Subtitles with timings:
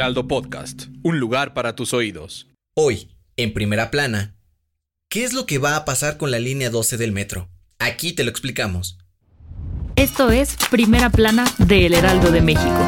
[0.00, 2.48] Heraldo Podcast, un lugar para tus oídos.
[2.74, 4.34] Hoy, en primera plana,
[5.10, 7.50] ¿qué es lo que va a pasar con la línea 12 del metro?
[7.78, 8.96] Aquí te lo explicamos.
[9.96, 12.86] Esto es Primera Plana de El Heraldo de México.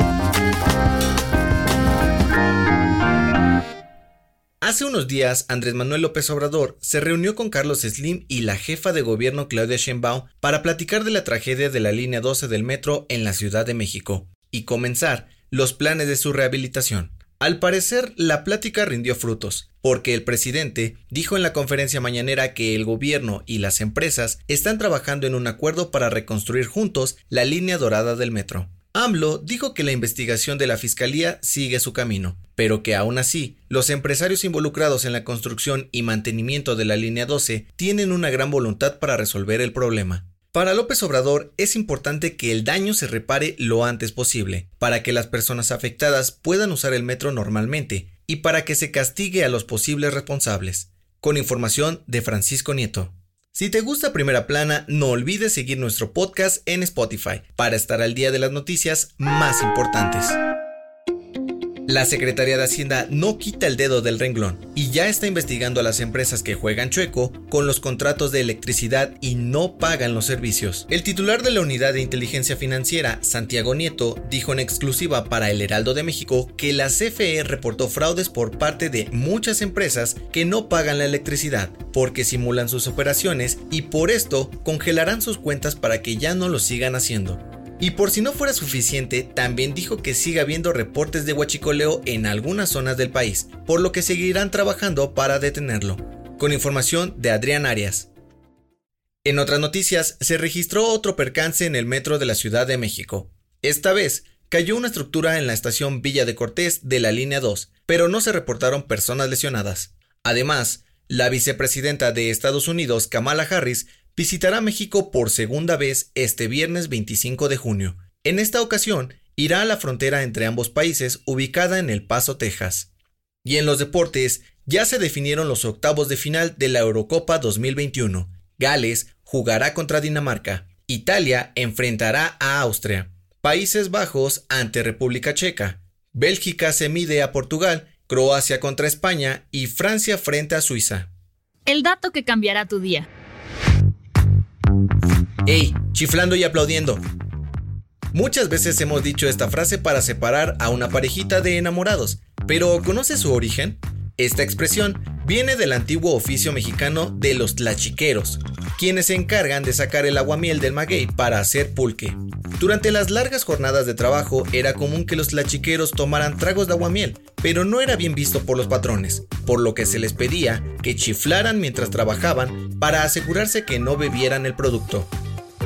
[4.61, 8.95] Hace unos días, Andrés Manuel López Obrador se reunió con Carlos Slim y la jefa
[8.95, 13.05] de gobierno Claudia Sheinbaum para platicar de la tragedia de la línea 12 del metro
[13.11, 17.12] en la Ciudad de México y comenzar los planes de su rehabilitación.
[17.39, 22.75] Al parecer, la plática rindió frutos, porque el presidente dijo en la conferencia mañanera que
[22.75, 27.77] el gobierno y las empresas están trabajando en un acuerdo para reconstruir juntos la línea
[27.77, 28.70] dorada del metro.
[28.95, 33.58] AMLO dijo que la investigación de la Fiscalía sigue su camino, pero que aún así,
[33.69, 38.50] los empresarios involucrados en la construcción y mantenimiento de la línea 12 tienen una gran
[38.50, 40.31] voluntad para resolver el problema.
[40.53, 45.14] Para López Obrador es importante que el daño se repare lo antes posible, para que
[45.14, 49.64] las personas afectadas puedan usar el metro normalmente y para que se castigue a los
[49.64, 50.91] posibles responsables.
[51.20, 53.14] Con información de Francisco Nieto.
[53.53, 58.12] Si te gusta Primera Plana, no olvides seguir nuestro podcast en Spotify para estar al
[58.12, 60.27] día de las noticias más importantes.
[61.93, 65.83] La Secretaría de Hacienda no quita el dedo del renglón y ya está investigando a
[65.83, 70.87] las empresas que juegan chueco con los contratos de electricidad y no pagan los servicios.
[70.89, 75.61] El titular de la Unidad de Inteligencia Financiera, Santiago Nieto, dijo en exclusiva para El
[75.61, 80.70] Heraldo de México que la CFE reportó fraudes por parte de muchas empresas que no
[80.70, 86.17] pagan la electricidad porque simulan sus operaciones y por esto congelarán sus cuentas para que
[86.17, 87.52] ya no lo sigan haciendo.
[87.83, 92.27] Y por si no fuera suficiente, también dijo que sigue habiendo reportes de huachicoleo en
[92.27, 95.97] algunas zonas del país, por lo que seguirán trabajando para detenerlo.
[96.39, 98.11] Con información de Adrián Arias.
[99.25, 103.33] En otras noticias, se registró otro percance en el metro de la Ciudad de México.
[103.63, 107.73] Esta vez, cayó una estructura en la estación Villa de Cortés de la línea 2,
[107.85, 109.97] pero no se reportaron personas lesionadas.
[110.23, 116.89] Además, la vicepresidenta de Estados Unidos, Kamala Harris, visitará México por segunda vez este viernes
[116.89, 117.96] 25 de junio.
[118.24, 122.92] En esta ocasión, irá a la frontera entre ambos países ubicada en El Paso, Texas.
[123.45, 128.31] Y en los deportes, ya se definieron los octavos de final de la Eurocopa 2021.
[128.58, 130.69] Gales jugará contra Dinamarca.
[130.87, 133.11] Italia enfrentará a Austria.
[133.40, 135.81] Países Bajos ante República Checa.
[136.12, 141.11] Bélgica se mide a Portugal, Croacia contra España y Francia frente a Suiza.
[141.64, 143.08] El dato que cambiará tu día.
[145.47, 145.75] ¡Ey!
[145.91, 146.99] Chiflando y aplaudiendo.
[148.12, 153.17] Muchas veces hemos dicho esta frase para separar a una parejita de enamorados, pero ¿conoce
[153.17, 153.79] su origen?
[154.17, 158.38] Esta expresión viene del antiguo oficio mexicano de los tlachiqueros,
[158.79, 162.17] quienes se encargan de sacar el aguamiel del maguey para hacer pulque.
[162.61, 167.19] Durante las largas jornadas de trabajo era común que los tlachiqueros tomaran tragos de aguamiel,
[167.43, 170.94] pero no era bien visto por los patrones, por lo que se les pedía que
[170.94, 175.08] chiflaran mientras trabajaban para asegurarse que no bebieran el producto.